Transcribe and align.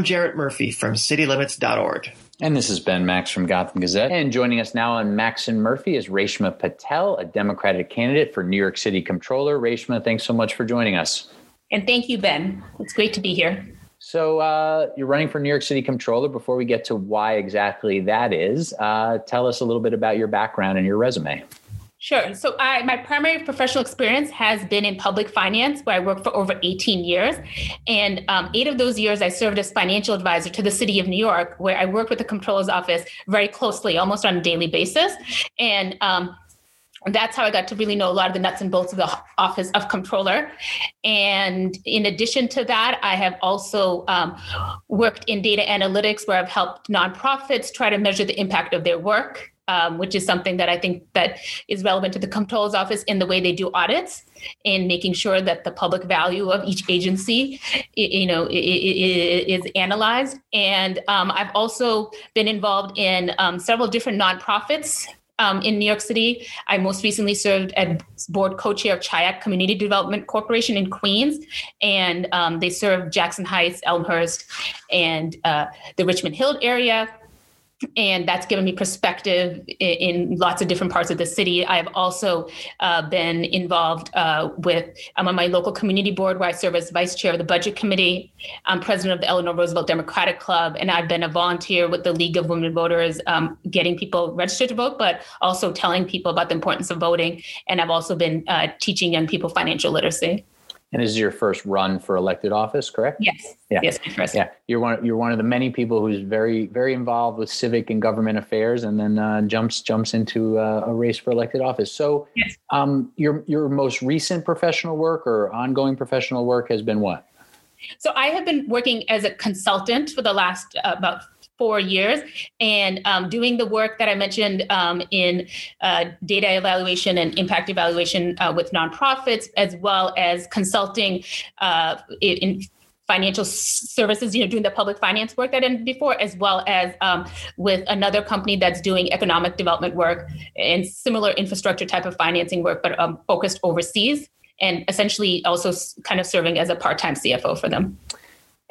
I'm 0.00 0.04
Jarrett 0.04 0.34
Murphy 0.34 0.70
from 0.70 0.94
citylimits.org. 0.94 2.10
And 2.40 2.56
this 2.56 2.70
is 2.70 2.80
Ben 2.80 3.04
Max 3.04 3.30
from 3.30 3.44
Gotham 3.44 3.82
Gazette. 3.82 4.10
And 4.10 4.32
joining 4.32 4.58
us 4.58 4.74
now 4.74 4.92
on 4.92 5.14
Max 5.14 5.46
and 5.46 5.62
Murphy 5.62 5.94
is 5.94 6.08
Reshma 6.08 6.58
Patel, 6.58 7.16
a 7.16 7.26
Democratic 7.26 7.90
candidate 7.90 8.32
for 8.32 8.42
New 8.42 8.56
York 8.56 8.78
City 8.78 9.02
Comptroller. 9.02 9.58
Reshma, 9.58 10.02
thanks 10.02 10.24
so 10.24 10.32
much 10.32 10.54
for 10.54 10.64
joining 10.64 10.96
us. 10.96 11.30
And 11.70 11.86
thank 11.86 12.08
you, 12.08 12.16
Ben. 12.16 12.64
It's 12.78 12.94
great 12.94 13.12
to 13.12 13.20
be 13.20 13.34
here. 13.34 13.62
So 13.98 14.38
uh, 14.38 14.86
you're 14.96 15.06
running 15.06 15.28
for 15.28 15.38
New 15.38 15.50
York 15.50 15.60
City 15.60 15.82
Comptroller. 15.82 16.30
Before 16.30 16.56
we 16.56 16.64
get 16.64 16.86
to 16.86 16.96
why 16.96 17.34
exactly 17.34 18.00
that 18.00 18.32
is, 18.32 18.72
uh, 18.78 19.18
tell 19.26 19.46
us 19.46 19.60
a 19.60 19.66
little 19.66 19.82
bit 19.82 19.92
about 19.92 20.16
your 20.16 20.28
background 20.28 20.78
and 20.78 20.86
your 20.86 20.96
resume. 20.96 21.44
Sure. 22.02 22.32
So 22.32 22.56
I, 22.58 22.82
my 22.82 22.96
primary 22.96 23.44
professional 23.44 23.82
experience 23.82 24.30
has 24.30 24.64
been 24.64 24.86
in 24.86 24.96
public 24.96 25.28
finance, 25.28 25.82
where 25.82 25.96
I 25.96 25.98
worked 25.98 26.24
for 26.24 26.34
over 26.34 26.58
18 26.62 27.04
years. 27.04 27.36
And 27.86 28.24
um, 28.28 28.48
eight 28.54 28.66
of 28.66 28.78
those 28.78 28.98
years, 28.98 29.20
I 29.20 29.28
served 29.28 29.58
as 29.58 29.70
financial 29.70 30.14
advisor 30.14 30.48
to 30.48 30.62
the 30.62 30.70
city 30.70 30.98
of 30.98 31.06
New 31.06 31.18
York, 31.18 31.56
where 31.58 31.76
I 31.76 31.84
worked 31.84 32.08
with 32.08 32.18
the 32.18 32.24
comptroller's 32.24 32.70
office 32.70 33.04
very 33.28 33.48
closely, 33.48 33.98
almost 33.98 34.24
on 34.24 34.38
a 34.38 34.40
daily 34.40 34.66
basis. 34.66 35.12
And 35.58 35.94
um, 36.00 36.34
that's 37.08 37.36
how 37.36 37.44
I 37.44 37.50
got 37.50 37.68
to 37.68 37.76
really 37.76 37.96
know 37.96 38.10
a 38.10 38.14
lot 38.14 38.28
of 38.28 38.32
the 38.32 38.40
nuts 38.40 38.62
and 38.62 38.70
bolts 38.70 38.92
of 38.92 38.96
the 38.96 39.18
office 39.36 39.70
of 39.72 39.90
comptroller. 39.90 40.50
And 41.04 41.76
in 41.84 42.06
addition 42.06 42.48
to 42.48 42.64
that, 42.64 42.98
I 43.02 43.14
have 43.14 43.36
also 43.42 44.06
um, 44.08 44.40
worked 44.88 45.24
in 45.26 45.42
data 45.42 45.62
analytics 45.68 46.26
where 46.26 46.38
I've 46.38 46.48
helped 46.48 46.88
nonprofits 46.88 47.70
try 47.70 47.90
to 47.90 47.98
measure 47.98 48.24
the 48.24 48.40
impact 48.40 48.72
of 48.72 48.84
their 48.84 48.98
work 48.98 49.52
um, 49.70 49.98
which 49.98 50.14
is 50.16 50.26
something 50.26 50.56
that 50.56 50.68
I 50.68 50.76
think 50.76 51.04
that 51.12 51.38
is 51.68 51.84
relevant 51.84 52.12
to 52.14 52.18
the 52.18 52.26
comptroller's 52.26 52.74
office 52.74 53.04
in 53.04 53.20
the 53.20 53.26
way 53.26 53.40
they 53.40 53.52
do 53.52 53.70
audits 53.72 54.24
in 54.64 54.88
making 54.88 55.12
sure 55.12 55.40
that 55.40 55.62
the 55.62 55.70
public 55.70 56.02
value 56.04 56.50
of 56.50 56.64
each 56.64 56.82
agency, 56.88 57.60
you 57.94 58.26
know, 58.26 58.48
is 58.50 59.62
analyzed. 59.76 60.38
And 60.52 60.98
um, 61.06 61.30
I've 61.30 61.52
also 61.54 62.10
been 62.34 62.48
involved 62.48 62.98
in 62.98 63.32
um, 63.38 63.60
several 63.60 63.86
different 63.86 64.20
nonprofits 64.20 65.06
um, 65.38 65.62
in 65.62 65.78
New 65.78 65.86
York 65.86 66.00
City. 66.00 66.46
I 66.66 66.78
most 66.78 67.04
recently 67.04 67.34
served 67.34 67.72
as 67.74 68.26
board 68.28 68.58
co-chair 68.58 68.96
of 68.96 69.00
Chhaya 69.00 69.40
Community 69.40 69.76
Development 69.76 70.26
Corporation 70.26 70.76
in 70.76 70.90
Queens, 70.90 71.44
and 71.80 72.26
um, 72.32 72.58
they 72.58 72.70
serve 72.70 73.10
Jackson 73.12 73.44
Heights, 73.44 73.80
Elmhurst, 73.84 74.46
and 74.90 75.36
uh, 75.44 75.66
the 75.96 76.04
Richmond 76.04 76.34
Hill 76.34 76.58
area 76.60 77.08
and 77.96 78.28
that's 78.28 78.46
given 78.46 78.64
me 78.64 78.72
perspective 78.72 79.64
in, 79.66 80.30
in, 80.30 80.36
lots 80.36 80.60
of 80.60 80.68
different 80.68 80.92
parts 80.92 81.10
of 81.10 81.18
the 81.18 81.26
city. 81.26 81.64
I've 81.64 81.88
also 81.94 82.48
uh, 82.80 83.08
been 83.08 83.44
involved 83.44 84.10
uh, 84.14 84.50
with, 84.58 84.96
I'm 85.16 85.26
on 85.28 85.34
my 85.34 85.46
local 85.46 85.72
community 85.72 86.10
board 86.10 86.38
where 86.38 86.48
I 86.50 86.52
serve 86.52 86.74
as 86.74 86.90
vice 86.90 87.14
chair 87.14 87.32
of 87.32 87.38
the 87.38 87.44
budget 87.44 87.76
committee. 87.76 88.32
I'm 88.66 88.80
president 88.80 89.14
of 89.14 89.20
the 89.20 89.28
Eleanor 89.28 89.54
Roosevelt 89.54 89.86
Democratic 89.86 90.40
Club, 90.40 90.76
and 90.78 90.90
I've 90.90 91.08
been 91.08 91.22
a 91.22 91.28
volunteer 91.28 91.88
with 91.88 92.04
the 92.04 92.12
League 92.12 92.36
of 92.36 92.48
Women 92.48 92.72
Voters, 92.74 93.20
um, 93.26 93.56
getting 93.70 93.96
people 93.96 94.34
registered 94.34 94.68
to 94.68 94.74
vote, 94.74 94.98
but 94.98 95.22
also 95.40 95.72
telling 95.72 96.04
people 96.04 96.30
about 96.30 96.48
the 96.48 96.54
importance 96.54 96.90
of 96.90 96.98
voting. 96.98 97.42
And 97.68 97.80
I've 97.80 97.90
also 97.90 98.14
been 98.14 98.44
uh, 98.46 98.68
teaching 98.78 99.12
young 99.12 99.26
people 99.26 99.48
financial 99.48 99.90
literacy. 99.90 100.44
And 100.92 101.00
this 101.00 101.10
is 101.10 101.18
your 101.18 101.30
first 101.30 101.64
run 101.64 102.00
for 102.00 102.16
elected 102.16 102.50
office, 102.50 102.90
correct? 102.90 103.18
Yes. 103.20 103.54
Yeah. 103.70 103.78
Yes, 103.82 103.98
first. 103.98 104.34
Yeah. 104.34 104.48
You're 104.66 104.80
one. 104.80 105.04
You're 105.04 105.16
one 105.16 105.30
of 105.30 105.38
the 105.38 105.44
many 105.44 105.70
people 105.70 106.00
who's 106.00 106.20
very, 106.20 106.66
very 106.66 106.94
involved 106.94 107.38
with 107.38 107.48
civic 107.48 107.90
and 107.90 108.02
government 108.02 108.38
affairs, 108.38 108.82
and 108.82 108.98
then 108.98 109.18
uh, 109.18 109.42
jumps 109.42 109.82
jumps 109.82 110.14
into 110.14 110.58
uh, 110.58 110.84
a 110.86 110.92
race 110.92 111.16
for 111.16 111.30
elected 111.30 111.60
office. 111.60 111.92
So, 111.92 112.26
yes. 112.34 112.56
um, 112.70 113.12
your 113.16 113.44
your 113.46 113.68
most 113.68 114.02
recent 114.02 114.44
professional 114.44 114.96
work 114.96 115.28
or 115.28 115.52
ongoing 115.52 115.94
professional 115.94 116.44
work 116.44 116.68
has 116.70 116.82
been 116.82 116.98
what? 116.98 117.26
So 117.98 118.12
I 118.14 118.26
have 118.26 118.44
been 118.44 118.68
working 118.68 119.08
as 119.08 119.24
a 119.24 119.30
consultant 119.30 120.10
for 120.10 120.22
the 120.22 120.32
last 120.32 120.76
uh, 120.84 120.94
about 120.96 121.22
four 121.60 121.78
years 121.78 122.20
and 122.58 123.02
um, 123.04 123.28
doing 123.28 123.58
the 123.58 123.66
work 123.66 123.98
that 123.98 124.08
I 124.08 124.14
mentioned 124.14 124.64
um, 124.70 125.02
in 125.10 125.46
uh, 125.82 126.06
data 126.24 126.56
evaluation 126.56 127.18
and 127.18 127.38
impact 127.38 127.68
evaluation 127.68 128.34
uh, 128.40 128.50
with 128.56 128.72
nonprofits, 128.72 129.50
as 129.58 129.76
well 129.76 130.14
as 130.16 130.46
consulting 130.46 131.22
uh, 131.58 131.98
in 132.22 132.62
financial 133.06 133.44
services, 133.44 134.34
you 134.34 134.42
know, 134.42 134.50
doing 134.50 134.62
the 134.62 134.70
public 134.70 134.98
finance 134.98 135.36
work 135.36 135.52
that 135.52 135.62
I 135.62 135.68
did 135.68 135.84
before, 135.84 136.18
as 136.18 136.34
well 136.38 136.64
as 136.66 136.94
um, 137.02 137.28
with 137.58 137.84
another 137.88 138.22
company 138.22 138.56
that's 138.56 138.80
doing 138.80 139.12
economic 139.12 139.58
development 139.58 139.94
work 139.94 140.30
and 140.56 140.86
similar 140.86 141.32
infrastructure 141.32 141.84
type 141.84 142.06
of 142.06 142.16
financing 142.16 142.62
work, 142.62 142.82
but 142.82 142.98
um, 142.98 143.18
focused 143.26 143.60
overseas 143.62 144.30
and 144.62 144.82
essentially 144.88 145.44
also 145.44 145.72
kind 146.04 146.20
of 146.20 146.26
serving 146.26 146.58
as 146.58 146.70
a 146.70 146.74
part-time 146.74 147.14
CFO 147.14 147.60
for 147.60 147.68
them. 147.68 147.98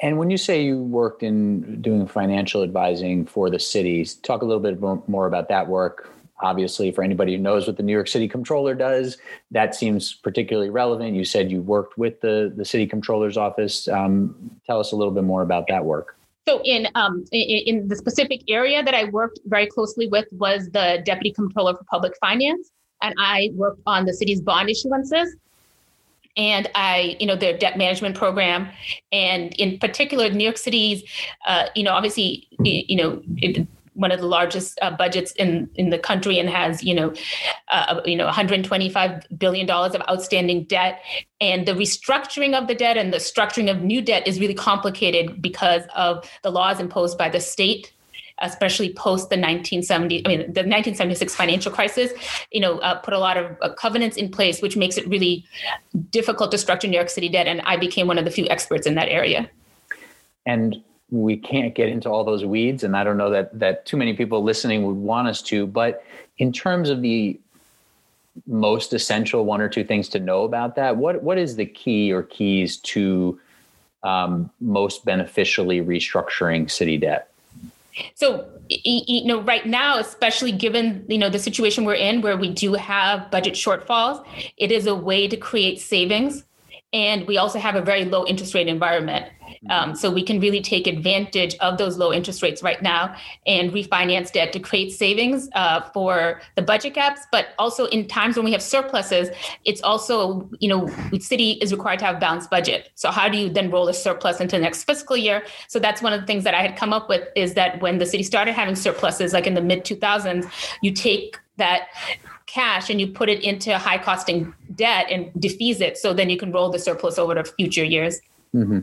And 0.02 0.18
when 0.18 0.30
you 0.30 0.38
say 0.38 0.62
you 0.62 0.78
worked 0.78 1.22
in 1.22 1.80
doing 1.82 2.06
financial 2.06 2.62
advising 2.62 3.26
for 3.26 3.50
the 3.50 3.58
cities, 3.58 4.14
talk 4.14 4.42
a 4.42 4.44
little 4.46 4.62
bit 4.62 4.80
more 5.08 5.26
about 5.26 5.48
that 5.48 5.68
work. 5.68 6.10
Obviously, 6.42 6.90
for 6.90 7.04
anybody 7.04 7.36
who 7.36 7.42
knows 7.42 7.66
what 7.66 7.76
the 7.76 7.82
New 7.82 7.92
York 7.92 8.08
City 8.08 8.26
Comptroller 8.26 8.74
does, 8.74 9.18
that 9.50 9.74
seems 9.74 10.14
particularly 10.14 10.70
relevant. 10.70 11.14
You 11.14 11.24
said 11.24 11.50
you 11.50 11.60
worked 11.60 11.98
with 11.98 12.22
the, 12.22 12.50
the 12.56 12.64
City 12.64 12.86
Comptroller's 12.86 13.36
office. 13.36 13.88
Um, 13.88 14.50
tell 14.64 14.80
us 14.80 14.92
a 14.92 14.96
little 14.96 15.12
bit 15.12 15.24
more 15.24 15.42
about 15.42 15.66
that 15.68 15.84
work. 15.84 16.16
So, 16.48 16.62
in, 16.64 16.88
um, 16.94 17.26
in, 17.30 17.62
in 17.66 17.88
the 17.88 17.96
specific 17.96 18.40
area 18.48 18.82
that 18.82 18.94
I 18.94 19.04
worked 19.04 19.40
very 19.44 19.66
closely 19.66 20.08
with 20.08 20.26
was 20.32 20.70
the 20.72 21.02
Deputy 21.04 21.30
Comptroller 21.30 21.76
for 21.76 21.84
Public 21.84 22.14
Finance, 22.18 22.72
and 23.02 23.14
I 23.18 23.50
worked 23.52 23.82
on 23.84 24.06
the 24.06 24.14
city's 24.14 24.40
bond 24.40 24.70
issuances 24.70 25.28
and 26.36 26.70
I, 26.74 27.16
you 27.20 27.26
know, 27.26 27.36
their 27.36 27.56
debt 27.56 27.76
management 27.76 28.16
program, 28.16 28.68
and 29.12 29.52
in 29.54 29.78
particular, 29.78 30.30
New 30.30 30.44
York 30.44 30.58
City's, 30.58 31.02
uh, 31.46 31.66
you 31.74 31.82
know, 31.82 31.92
obviously, 31.92 32.46
you 32.62 32.96
know. 32.96 33.22
It, 33.36 33.66
one 33.94 34.12
of 34.12 34.20
the 34.20 34.26
largest 34.26 34.78
uh, 34.80 34.90
budgets 34.96 35.32
in, 35.32 35.68
in 35.74 35.90
the 35.90 35.98
country 35.98 36.38
and 36.38 36.48
has 36.48 36.82
you 36.82 36.94
know 36.94 37.12
uh, 37.68 38.00
you 38.04 38.16
know 38.16 38.24
125 38.24 39.26
billion 39.36 39.66
dollars 39.66 39.94
of 39.94 40.02
outstanding 40.08 40.64
debt 40.64 41.02
and 41.40 41.66
the 41.66 41.72
restructuring 41.72 42.54
of 42.54 42.66
the 42.66 42.74
debt 42.74 42.96
and 42.96 43.12
the 43.12 43.18
structuring 43.18 43.70
of 43.70 43.82
new 43.82 44.00
debt 44.00 44.26
is 44.26 44.40
really 44.40 44.54
complicated 44.54 45.42
because 45.42 45.82
of 45.94 46.24
the 46.42 46.50
laws 46.50 46.80
imposed 46.80 47.18
by 47.18 47.28
the 47.28 47.40
state 47.40 47.92
especially 48.40 48.92
post 48.94 49.30
the 49.30 49.36
1970, 49.36 50.26
I 50.26 50.28
mean, 50.28 50.38
the 50.38 50.62
1976 50.62 51.34
financial 51.34 51.72
crisis, 51.72 52.12
you 52.50 52.60
know, 52.60 52.78
uh, 52.78 52.96
put 52.96 53.14
a 53.14 53.18
lot 53.18 53.36
of 53.36 53.56
uh, 53.62 53.72
covenants 53.74 54.16
in 54.16 54.30
place, 54.30 54.62
which 54.62 54.76
makes 54.76 54.96
it 54.96 55.06
really 55.08 55.44
difficult 56.10 56.50
to 56.52 56.58
structure 56.58 56.88
New 56.88 56.96
York 56.96 57.10
City 57.10 57.28
debt. 57.28 57.46
And 57.46 57.60
I 57.62 57.76
became 57.76 58.06
one 58.06 58.18
of 58.18 58.24
the 58.24 58.30
few 58.30 58.46
experts 58.48 58.86
in 58.86 58.94
that 58.94 59.08
area. 59.08 59.48
And 60.46 60.82
we 61.10 61.36
can't 61.36 61.74
get 61.74 61.88
into 61.88 62.08
all 62.08 62.24
those 62.24 62.44
weeds, 62.44 62.84
and 62.84 62.96
I 62.96 63.04
don't 63.04 63.16
know 63.16 63.30
that 63.30 63.58
that 63.58 63.84
too 63.84 63.96
many 63.96 64.14
people 64.14 64.42
listening 64.42 64.84
would 64.86 64.96
want 64.96 65.28
us 65.28 65.42
to. 65.42 65.66
But 65.66 66.04
in 66.38 66.52
terms 66.52 66.88
of 66.88 67.02
the 67.02 67.38
most 68.46 68.92
essential 68.92 69.44
one 69.44 69.60
or 69.60 69.68
two 69.68 69.84
things 69.84 70.08
to 70.10 70.20
know 70.20 70.44
about 70.44 70.76
that, 70.76 70.96
what 70.96 71.22
what 71.22 71.36
is 71.36 71.56
the 71.56 71.66
key 71.66 72.12
or 72.12 72.22
keys 72.22 72.76
to 72.78 73.38
um, 74.02 74.50
most 74.60 75.04
beneficially 75.04 75.80
restructuring 75.80 76.70
city 76.70 76.96
debt? 76.96 77.29
So, 78.14 78.48
you 78.68 79.24
know, 79.26 79.40
right 79.42 79.66
now, 79.66 79.98
especially 79.98 80.52
given, 80.52 81.04
you 81.08 81.18
know, 81.18 81.28
the 81.28 81.38
situation 81.38 81.84
we're 81.84 81.94
in 81.94 82.20
where 82.22 82.36
we 82.36 82.50
do 82.50 82.74
have 82.74 83.30
budget 83.30 83.54
shortfalls, 83.54 84.24
it 84.56 84.70
is 84.70 84.86
a 84.86 84.94
way 84.94 85.28
to 85.28 85.36
create 85.36 85.80
savings. 85.80 86.44
And 86.92 87.26
we 87.26 87.36
also 87.38 87.58
have 87.58 87.76
a 87.76 87.82
very 87.82 88.04
low 88.04 88.26
interest 88.26 88.52
rate 88.54 88.66
environment. 88.66 89.26
Um, 89.68 89.94
so 89.94 90.10
we 90.10 90.22
can 90.22 90.40
really 90.40 90.60
take 90.60 90.86
advantage 90.86 91.54
of 91.56 91.78
those 91.78 91.96
low 91.96 92.12
interest 92.12 92.42
rates 92.42 92.62
right 92.62 92.80
now 92.82 93.14
and 93.46 93.72
refinance 93.72 94.32
debt 94.32 94.52
to 94.54 94.60
create 94.60 94.90
savings 94.90 95.48
uh, 95.54 95.82
for 95.92 96.40
the 96.56 96.62
budget 96.62 96.94
gaps. 96.94 97.22
But 97.30 97.48
also 97.58 97.86
in 97.86 98.08
times 98.08 98.36
when 98.36 98.44
we 98.44 98.52
have 98.52 98.62
surpluses, 98.62 99.28
it's 99.64 99.82
also, 99.82 100.48
you 100.58 100.68
know, 100.68 100.86
the 101.10 101.20
city 101.20 101.52
is 101.62 101.72
required 101.72 101.98
to 102.00 102.06
have 102.06 102.16
a 102.16 102.20
balanced 102.20 102.50
budget. 102.50 102.90
So 102.94 103.10
how 103.10 103.28
do 103.28 103.38
you 103.38 103.48
then 103.48 103.70
roll 103.70 103.88
a 103.88 103.94
surplus 103.94 104.40
into 104.40 104.56
the 104.56 104.62
next 104.62 104.84
fiscal 104.84 105.16
year? 105.16 105.44
So 105.68 105.78
that's 105.78 106.02
one 106.02 106.12
of 106.12 106.20
the 106.20 106.26
things 106.26 106.44
that 106.44 106.54
I 106.54 106.62
had 106.62 106.76
come 106.76 106.92
up 106.92 107.08
with 107.08 107.28
is 107.36 107.54
that 107.54 107.80
when 107.80 107.98
the 107.98 108.06
city 108.06 108.22
started 108.22 108.52
having 108.52 108.74
surpluses, 108.74 109.32
like 109.32 109.46
in 109.46 109.54
the 109.54 109.62
mid 109.62 109.84
2000s, 109.84 110.50
you 110.82 110.92
take 110.92 111.38
that 111.56 111.88
cash 112.50 112.90
and 112.90 113.00
you 113.00 113.06
put 113.06 113.28
it 113.28 113.42
into 113.42 113.78
high 113.78 113.98
costing 113.98 114.52
debt 114.74 115.06
and 115.10 115.30
defease 115.38 115.80
it 115.80 115.96
so 115.96 116.12
then 116.12 116.28
you 116.28 116.36
can 116.36 116.50
roll 116.52 116.70
the 116.70 116.78
surplus 116.78 117.18
over 117.18 117.34
to 117.34 117.44
future 117.44 117.84
years 117.84 118.20
mm-hmm. 118.54 118.80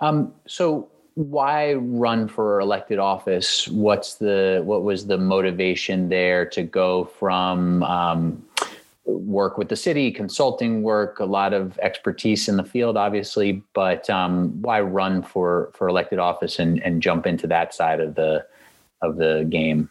Um, 0.00 0.32
so 0.46 0.88
why 1.14 1.74
run 1.74 2.28
for 2.28 2.60
elected 2.60 2.98
office? 2.98 3.68
What's 3.68 4.14
the 4.14 4.62
what 4.64 4.82
was 4.82 5.06
the 5.06 5.18
motivation 5.18 6.08
there 6.08 6.46
to 6.46 6.62
go 6.62 7.04
from 7.04 7.82
um, 7.82 8.42
work 9.04 9.58
with 9.58 9.68
the 9.68 9.76
city, 9.76 10.10
consulting 10.10 10.82
work, 10.82 11.20
a 11.20 11.24
lot 11.24 11.52
of 11.52 11.78
expertise 11.80 12.48
in 12.48 12.56
the 12.56 12.64
field, 12.64 12.96
obviously, 12.96 13.62
but 13.74 14.08
um, 14.08 14.60
why 14.62 14.80
run 14.80 15.22
for 15.22 15.70
for 15.74 15.88
elected 15.88 16.18
office 16.18 16.58
and, 16.58 16.82
and 16.82 17.02
jump 17.02 17.26
into 17.26 17.46
that 17.46 17.74
side 17.74 18.00
of 18.00 18.14
the 18.14 18.46
of 19.02 19.16
the 19.16 19.46
game? 19.50 19.90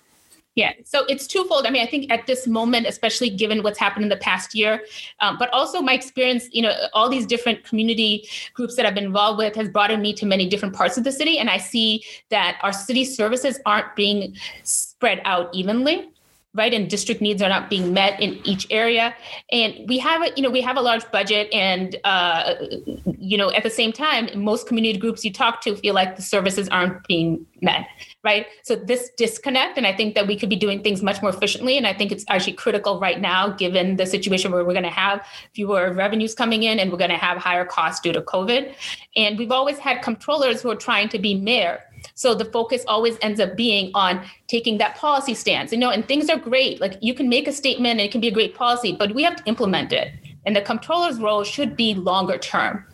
Yeah, 0.59 0.73
so 0.83 1.05
it's 1.07 1.25
twofold. 1.25 1.65
I 1.65 1.69
mean, 1.69 1.81
I 1.81 1.85
think 1.89 2.11
at 2.11 2.27
this 2.27 2.45
moment, 2.45 2.85
especially 2.85 3.29
given 3.29 3.63
what's 3.63 3.79
happened 3.79 4.03
in 4.03 4.09
the 4.09 4.17
past 4.17 4.53
year, 4.53 4.83
um, 5.21 5.37
but 5.39 5.49
also 5.53 5.81
my 5.81 5.93
experience, 5.93 6.49
you 6.51 6.61
know, 6.61 6.73
all 6.93 7.07
these 7.07 7.25
different 7.25 7.63
community 7.63 8.27
groups 8.55 8.75
that 8.75 8.85
I've 8.85 8.93
been 8.93 9.05
involved 9.05 9.37
with 9.37 9.55
has 9.55 9.69
brought 9.69 9.97
me 9.97 10.11
to 10.15 10.25
many 10.25 10.49
different 10.49 10.75
parts 10.75 10.97
of 10.97 11.05
the 11.05 11.13
city. 11.13 11.37
And 11.37 11.49
I 11.49 11.59
see 11.59 12.03
that 12.27 12.59
our 12.61 12.73
city 12.73 13.05
services 13.05 13.57
aren't 13.65 13.95
being 13.95 14.35
spread 14.63 15.21
out 15.23 15.49
evenly 15.55 16.09
right 16.55 16.73
and 16.73 16.89
district 16.89 17.21
needs 17.21 17.41
are 17.41 17.49
not 17.49 17.69
being 17.69 17.93
met 17.93 18.19
in 18.19 18.39
each 18.43 18.67
area. 18.71 19.15
And 19.51 19.75
we 19.87 19.99
have 19.99 20.21
a 20.21 20.31
you 20.35 20.43
know 20.43 20.49
we 20.49 20.61
have 20.61 20.77
a 20.77 20.81
large 20.81 21.09
budget 21.11 21.53
and 21.53 21.95
uh, 22.03 22.55
you 23.17 23.37
know 23.37 23.51
at 23.51 23.63
the 23.63 23.69
same 23.69 23.91
time 23.91 24.29
most 24.35 24.67
community 24.67 24.97
groups 24.97 25.23
you 25.23 25.31
talk 25.31 25.61
to 25.61 25.75
feel 25.75 25.93
like 25.93 26.15
the 26.15 26.21
services 26.21 26.67
aren't 26.69 27.05
being 27.07 27.45
met 27.61 27.87
right? 28.23 28.47
So 28.63 28.75
this 28.75 29.09
disconnect 29.17 29.77
and 29.77 29.87
i 29.87 29.93
think 29.95 30.15
that 30.15 30.27
we 30.27 30.35
could 30.35 30.49
be 30.49 30.55
doing 30.55 30.81
things 30.81 31.01
much 31.01 31.21
more 31.21 31.31
efficiently 31.31 31.77
and 31.77 31.85
i 31.87 31.93
think 31.93 32.11
it's 32.11 32.25
actually 32.27 32.53
critical 32.53 32.99
right 32.99 33.19
now 33.19 33.49
given 33.49 33.97
the 33.97 34.05
situation 34.05 34.51
where 34.51 34.63
we're 34.65 34.73
going 34.73 34.83
to 34.83 34.89
have 34.89 35.25
fewer 35.53 35.93
revenues 35.93 36.33
coming 36.33 36.63
in 36.63 36.79
and 36.79 36.91
we're 36.91 36.97
going 36.97 37.09
to 37.09 37.17
have 37.17 37.37
higher 37.37 37.65
costs 37.65 37.99
due 37.99 38.13
to 38.13 38.21
covid. 38.21 38.73
And 39.15 39.37
we've 39.37 39.51
always 39.51 39.77
had 39.77 40.01
controllers 40.01 40.61
who 40.61 40.69
are 40.69 40.75
trying 40.75 41.09
to 41.09 41.19
be 41.19 41.35
mayor 41.35 41.81
so 42.15 42.33
the 42.33 42.45
focus 42.45 42.83
always 42.87 43.17
ends 43.21 43.39
up 43.39 43.55
being 43.55 43.91
on 43.93 44.25
taking 44.47 44.77
that 44.77 44.95
policy 44.95 45.33
stance. 45.33 45.71
You 45.71 45.77
know, 45.77 45.89
and 45.89 46.07
things 46.07 46.29
are 46.29 46.37
great. 46.37 46.81
Like 46.81 46.97
you 47.01 47.13
can 47.13 47.29
make 47.29 47.47
a 47.47 47.51
statement 47.51 47.99
and 47.99 48.01
it 48.01 48.11
can 48.11 48.21
be 48.21 48.27
a 48.27 48.31
great 48.31 48.55
policy, 48.55 48.95
but 48.97 49.13
we 49.13 49.23
have 49.23 49.35
to 49.37 49.43
implement 49.45 49.91
it. 49.93 50.13
And 50.45 50.55
the 50.55 50.61
controller's 50.61 51.19
role 51.19 51.43
should 51.43 51.75
be 51.75 51.93
longer 51.93 52.37
term. 52.37 52.85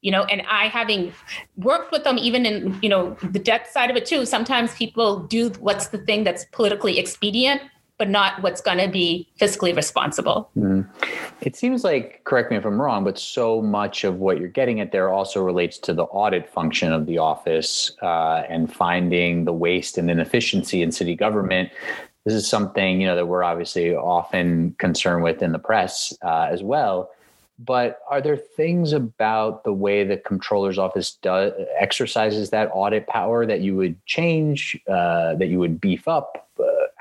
You 0.00 0.10
know, 0.10 0.24
and 0.24 0.42
I 0.50 0.66
having 0.66 1.12
worked 1.56 1.92
with 1.92 2.02
them 2.02 2.18
even 2.18 2.44
in, 2.44 2.78
you 2.82 2.88
know, 2.88 3.16
the 3.22 3.38
debt 3.38 3.72
side 3.72 3.88
of 3.88 3.96
it 3.96 4.04
too, 4.04 4.26
sometimes 4.26 4.74
people 4.74 5.20
do 5.20 5.50
what's 5.60 5.88
the 5.88 5.98
thing 5.98 6.24
that's 6.24 6.44
politically 6.46 6.98
expedient 6.98 7.62
but 8.02 8.10
not 8.10 8.42
what's 8.42 8.60
going 8.60 8.78
to 8.78 8.88
be 8.88 9.28
fiscally 9.40 9.76
responsible. 9.76 10.50
Mm. 10.58 10.88
It 11.40 11.54
seems 11.54 11.84
like, 11.84 12.24
correct 12.24 12.50
me 12.50 12.56
if 12.56 12.64
I'm 12.64 12.82
wrong, 12.82 13.04
but 13.04 13.16
so 13.16 13.62
much 13.62 14.02
of 14.02 14.16
what 14.16 14.40
you're 14.40 14.48
getting 14.48 14.80
at 14.80 14.90
there 14.90 15.08
also 15.08 15.40
relates 15.40 15.78
to 15.78 15.94
the 15.94 16.02
audit 16.02 16.48
function 16.48 16.92
of 16.92 17.06
the 17.06 17.18
office 17.18 17.92
uh, 18.02 18.42
and 18.48 18.74
finding 18.74 19.44
the 19.44 19.52
waste 19.52 19.98
and 19.98 20.10
inefficiency 20.10 20.82
in 20.82 20.90
city 20.90 21.14
government. 21.14 21.70
This 22.24 22.34
is 22.34 22.48
something 22.48 23.00
you 23.00 23.06
know 23.06 23.14
that 23.14 23.26
we're 23.26 23.44
obviously 23.44 23.94
often 23.94 24.74
concerned 24.78 25.22
with 25.22 25.40
in 25.40 25.52
the 25.52 25.60
press 25.60 26.12
uh, 26.24 26.48
as 26.50 26.60
well. 26.60 27.12
But 27.56 28.00
are 28.10 28.20
there 28.20 28.36
things 28.36 28.92
about 28.92 29.62
the 29.62 29.72
way 29.72 30.02
the 30.02 30.16
controller's 30.16 30.76
office 30.76 31.12
does 31.12 31.52
exercises 31.78 32.50
that 32.50 32.68
audit 32.74 33.06
power 33.06 33.46
that 33.46 33.60
you 33.60 33.76
would 33.76 34.04
change, 34.06 34.76
uh, 34.88 35.36
that 35.36 35.46
you 35.46 35.60
would 35.60 35.80
beef 35.80 36.08
up? 36.08 36.48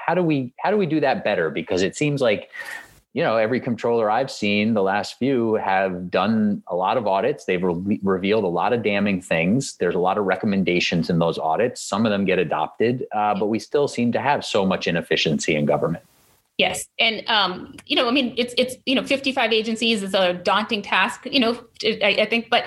How 0.06 0.14
do 0.14 0.24
we 0.24 0.54
how 0.60 0.72
do 0.72 0.78
we 0.78 0.86
do 0.86 1.00
that 1.00 1.24
better? 1.24 1.50
Because 1.50 1.82
it 1.82 1.96
seems 1.96 2.22
like 2.22 2.50
you 3.14 3.24
know 3.24 3.38
every 3.38 3.60
controller 3.60 4.10
I've 4.10 4.32
seen 4.32 4.74
the 4.74 4.82
last 4.82 5.18
few 5.18 5.56
have 5.56 6.10
done 6.10 6.64
a 6.68 6.76
lot 6.76 6.98
of 6.98 7.08
audits. 7.08 7.46
They've 7.46 7.64
re- 7.64 8.00
revealed 8.04 8.44
a 8.44 8.48
lot 8.48 8.74
of 8.74 8.84
damning 8.84 9.22
things. 9.22 9.76
There's 9.78 9.96
a 9.96 10.00
lot 10.00 10.18
of 10.18 10.26
recommendations 10.26 11.10
in 11.10 11.20
those 11.20 11.38
audits. 11.38 11.82
Some 11.82 12.06
of 12.06 12.12
them 12.12 12.26
get 12.26 12.40
adopted, 12.40 13.06
uh, 13.14 13.36
but 13.38 13.48
we 13.48 13.60
still 13.60 13.88
seem 13.88 14.12
to 14.14 14.20
have 14.20 14.46
so 14.46 14.66
much 14.66 14.88
inefficiency 14.88 15.56
in 15.56 15.66
government. 15.66 16.04
Yes, 16.62 16.86
and 17.00 17.28
um, 17.28 17.76
you 17.88 17.96
know, 17.96 18.08
I 18.08 18.12
mean, 18.12 18.36
it's 18.38 18.54
it's 18.56 18.76
you 18.86 18.94
know, 18.94 19.04
55 19.04 19.52
agencies 19.52 20.04
is 20.04 20.14
a 20.14 20.34
daunting 20.34 20.84
task. 20.84 21.26
You 21.26 21.40
know, 21.40 21.66
I, 21.84 22.18
I, 22.20 22.26
think, 22.28 22.52
but 22.52 22.66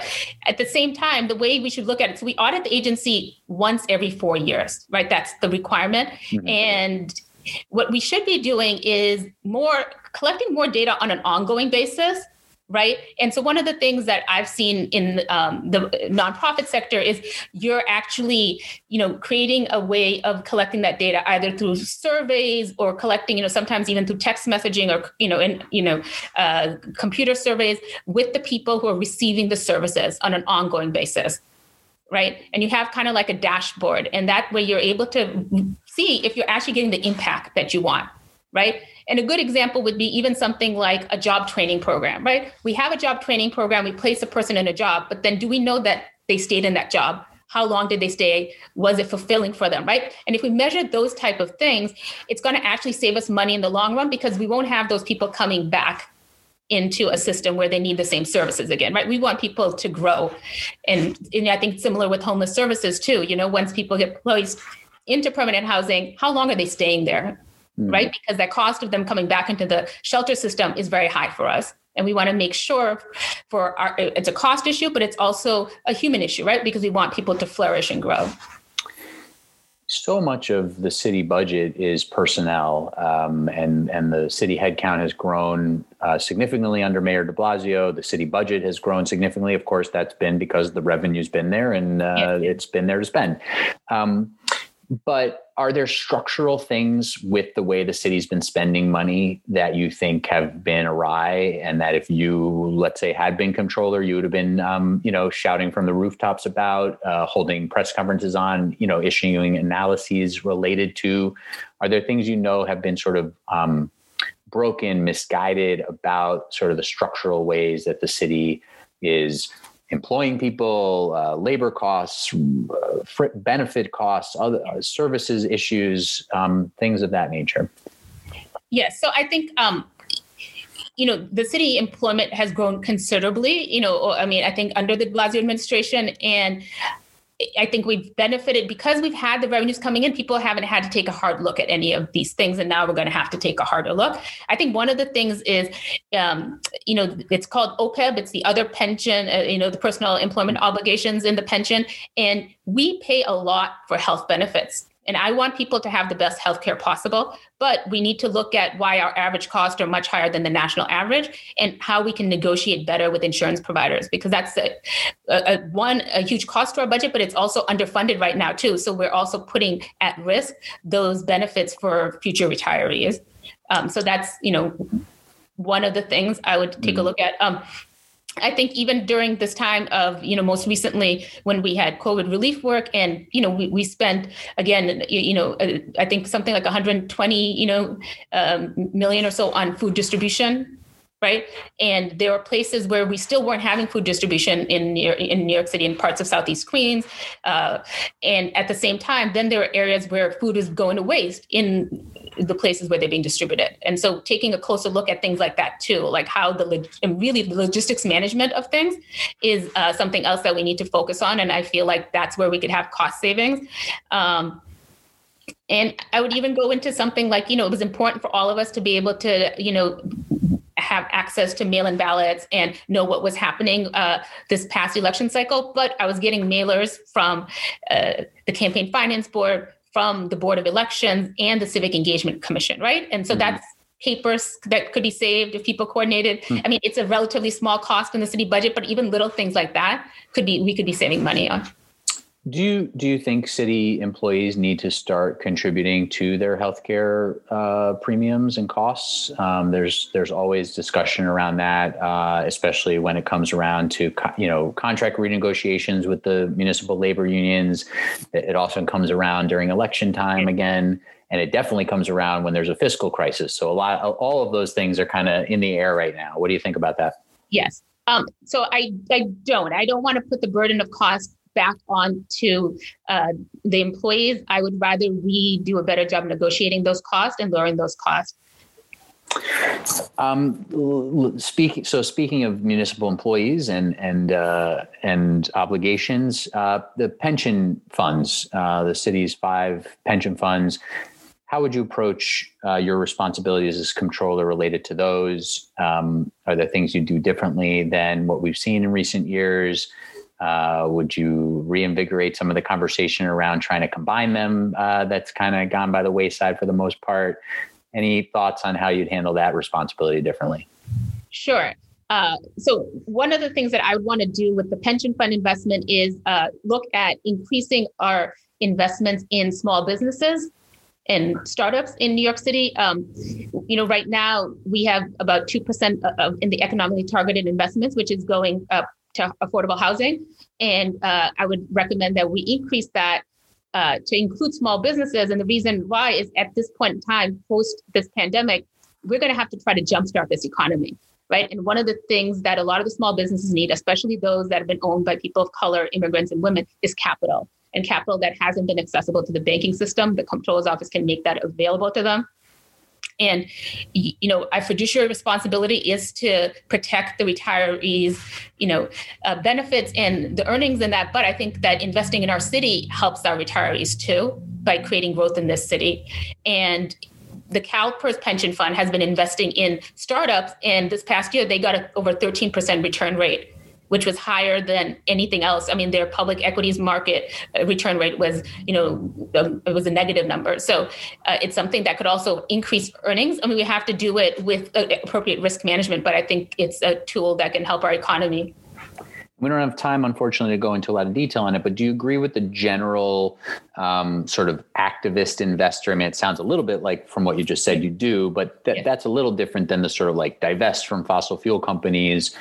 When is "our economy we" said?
387.84-389.48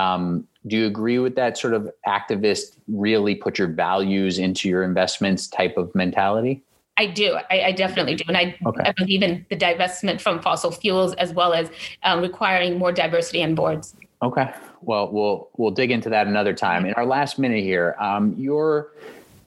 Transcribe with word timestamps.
um, 0.00 0.46
do 0.66 0.76
you 0.76 0.86
agree 0.86 1.18
with 1.18 1.34
that 1.36 1.56
sort 1.56 1.74
of 1.74 1.90
activist, 2.06 2.76
really 2.88 3.34
put 3.34 3.58
your 3.58 3.68
values 3.68 4.38
into 4.38 4.68
your 4.68 4.82
investments 4.82 5.48
type 5.48 5.76
of 5.76 5.94
mentality? 5.94 6.62
I 6.96 7.06
do. 7.06 7.38
I, 7.50 7.62
I 7.62 7.72
definitely 7.72 8.14
do. 8.14 8.24
And 8.28 8.36
I, 8.36 8.56
okay. 8.66 8.82
I, 8.84 8.92
believe 8.92 9.22
in 9.22 9.46
the 9.48 9.56
divestment 9.56 10.20
from 10.20 10.42
fossil 10.42 10.70
fuels 10.70 11.14
as 11.14 11.32
well 11.32 11.54
as 11.54 11.70
um, 12.02 12.20
requiring 12.20 12.78
more 12.78 12.92
diversity 12.92 13.42
on 13.42 13.54
boards. 13.54 13.94
Okay. 14.22 14.52
Well, 14.82 15.10
we'll 15.10 15.48
we'll 15.56 15.70
dig 15.70 15.90
into 15.90 16.10
that 16.10 16.26
another 16.26 16.52
time. 16.52 16.84
In 16.84 16.92
our 16.94 17.06
last 17.06 17.38
minute 17.38 17.62
here, 17.62 17.96
um, 17.98 18.34
you're 18.36 18.92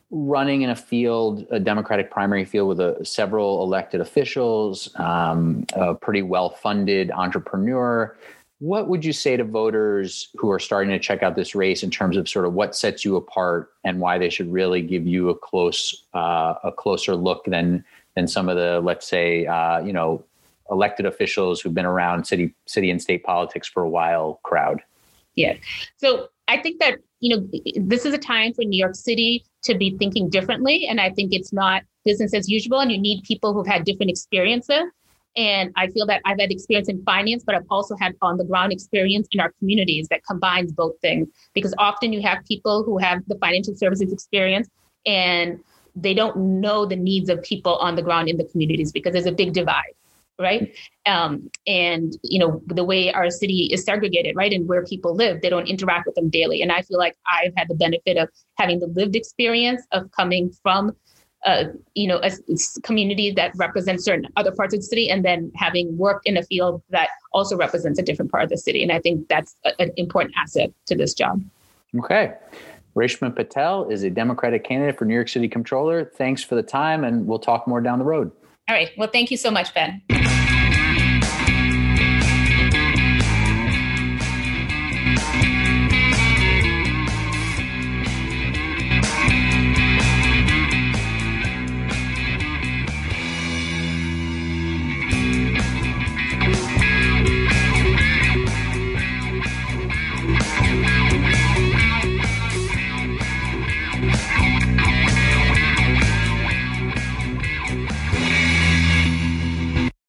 running 0.09 0.63
in 0.63 0.71
a 0.71 0.75
field, 0.75 1.45
a 1.51 1.59
Democratic 1.59 2.09
primary 2.09 2.45
field 2.45 2.69
with 2.69 2.79
a, 2.79 3.05
several 3.05 3.63
elected 3.63 4.01
officials, 4.01 4.89
um, 4.95 5.65
a 5.73 5.93
pretty 5.93 6.21
well-funded 6.21 7.11
entrepreneur 7.11 8.15
what 8.59 8.87
would 8.87 9.03
you 9.03 9.13
say 9.13 9.35
to 9.35 9.43
voters 9.43 10.29
who 10.37 10.49
are 10.49 10.59
starting 10.59 10.91
to 10.91 10.99
check 10.99 11.23
out 11.23 11.35
this 11.35 11.53
race 11.53 11.83
in 11.83 11.91
terms 11.91 12.15
of 12.15 12.29
sort 12.29 12.45
of 12.45 12.53
what 12.53 12.75
sets 12.75 13.03
you 13.03 13.15
apart 13.15 13.71
and 13.83 13.99
why 13.99 14.17
they 14.17 14.29
should 14.29 14.51
really 14.51 14.81
give 14.81 15.05
you 15.05 15.29
a 15.29 15.35
close 15.35 16.05
uh, 16.13 16.55
a 16.63 16.71
closer 16.71 17.15
look 17.15 17.43
than 17.45 17.83
than 18.15 18.27
some 18.27 18.49
of 18.49 18.55
the 18.55 18.79
let's 18.81 19.07
say 19.07 19.45
uh, 19.45 19.79
you 19.79 19.93
know 19.93 20.23
elected 20.71 21.05
officials 21.05 21.59
who've 21.59 21.73
been 21.73 21.85
around 21.85 22.25
city 22.25 22.53
city 22.65 22.89
and 22.89 23.01
state 23.01 23.23
politics 23.23 23.67
for 23.67 23.83
a 23.83 23.89
while 23.89 24.39
crowd? 24.43 24.81
Yeah. 25.35 25.55
So 25.97 26.29
i 26.47 26.61
think 26.61 26.79
that 26.79 26.99
you 27.21 27.35
know 27.35 27.47
this 27.85 28.05
is 28.05 28.13
a 28.13 28.17
time 28.17 28.53
for 28.53 28.63
new 28.65 28.77
york 28.77 28.95
city 28.95 29.45
to 29.63 29.75
be 29.75 29.97
thinking 29.97 30.29
differently. 30.29 30.87
And 30.87 31.01
i 31.01 31.09
think 31.09 31.33
it's 31.33 31.51
not 31.51 31.83
business 32.05 32.33
as 32.33 32.49
usual. 32.49 32.79
And 32.79 32.91
you 32.91 32.97
need 32.97 33.23
people 33.23 33.53
who've 33.53 33.67
had 33.67 33.85
different 33.85 34.09
experiences 34.09 34.83
and 35.35 35.71
I 35.75 35.87
feel 35.87 36.05
that 36.07 36.21
I've 36.25 36.39
had 36.39 36.51
experience 36.51 36.89
in 36.89 37.03
finance, 37.03 37.43
but 37.43 37.55
I've 37.55 37.65
also 37.69 37.95
had 37.95 38.13
on 38.21 38.37
the 38.37 38.43
ground 38.43 38.71
experience 38.71 39.27
in 39.31 39.39
our 39.39 39.51
communities 39.59 40.07
that 40.09 40.23
combines 40.25 40.71
both 40.71 40.99
things. 41.01 41.27
Because 41.53 41.73
often 41.77 42.13
you 42.13 42.21
have 42.21 42.45
people 42.45 42.83
who 42.83 42.97
have 42.99 43.23
the 43.27 43.35
financial 43.39 43.75
services 43.75 44.13
experience 44.13 44.69
and 45.05 45.59
they 45.95 46.13
don't 46.13 46.37
know 46.37 46.85
the 46.85 46.95
needs 46.95 47.29
of 47.29 47.41
people 47.43 47.75
on 47.77 47.95
the 47.95 48.01
ground 48.01 48.29
in 48.29 48.37
the 48.37 48.45
communities 48.45 48.91
because 48.91 49.13
there's 49.13 49.25
a 49.25 49.31
big 49.31 49.53
divide. 49.53 49.93
right? 50.39 50.75
Um, 51.05 51.49
and 51.67 52.17
you 52.23 52.39
know 52.39 52.61
the 52.67 52.83
way 52.83 53.11
our 53.11 53.29
city 53.29 53.69
is 53.71 53.83
segregated, 53.83 54.35
right, 54.35 54.51
and 54.51 54.67
where 54.67 54.83
people 54.83 55.15
live, 55.15 55.41
they 55.41 55.49
don't 55.49 55.67
interact 55.67 56.05
with 56.05 56.15
them 56.15 56.29
daily. 56.29 56.61
And 56.61 56.71
I 56.71 56.81
feel 56.81 56.97
like 56.97 57.15
I've 57.31 57.53
had 57.55 57.67
the 57.67 57.75
benefit 57.75 58.17
of 58.17 58.29
having 58.57 58.79
the 58.79 58.87
lived 58.87 59.15
experience 59.15 59.81
of 59.91 60.11
coming 60.11 60.51
from 60.61 60.95
uh, 61.45 61.65
you 61.93 62.07
know, 62.07 62.19
a, 62.23 62.31
community 62.83 63.31
that 63.31 63.51
represents 63.55 64.05
certain 64.05 64.27
other 64.35 64.51
parts 64.51 64.73
of 64.73 64.79
the 64.79 64.85
city, 64.85 65.09
and 65.09 65.25
then 65.25 65.51
having 65.55 65.97
worked 65.97 66.27
in 66.27 66.37
a 66.37 66.43
field 66.43 66.81
that 66.89 67.09
also 67.33 67.57
represents 67.57 67.99
a 67.99 68.03
different 68.03 68.31
part 68.31 68.43
of 68.43 68.49
the 68.49 68.57
city. 68.57 68.81
And 68.81 68.91
I 68.91 68.99
think 68.99 69.27
that's 69.27 69.55
a, 69.65 69.79
an 69.81 69.91
important 69.97 70.35
asset 70.37 70.71
to 70.87 70.95
this 70.95 71.13
job. 71.13 71.43
Okay. 71.99 72.33
Reshma 72.95 73.35
Patel 73.35 73.89
is 73.89 74.03
a 74.03 74.09
Democratic 74.09 74.63
candidate 74.63 74.97
for 74.97 75.05
New 75.05 75.15
York 75.15 75.29
City 75.29 75.47
Comptroller. 75.47 76.05
Thanks 76.05 76.43
for 76.43 76.55
the 76.55 76.63
time, 76.63 77.03
and 77.03 77.25
we'll 77.25 77.39
talk 77.39 77.67
more 77.67 77.81
down 77.81 77.99
the 77.99 78.05
road. 78.05 78.31
All 78.69 78.75
right. 78.75 78.91
Well, 78.97 79.09
thank 79.11 79.31
you 79.31 79.37
so 79.37 79.51
much, 79.51 79.73
Ben. 79.73 80.01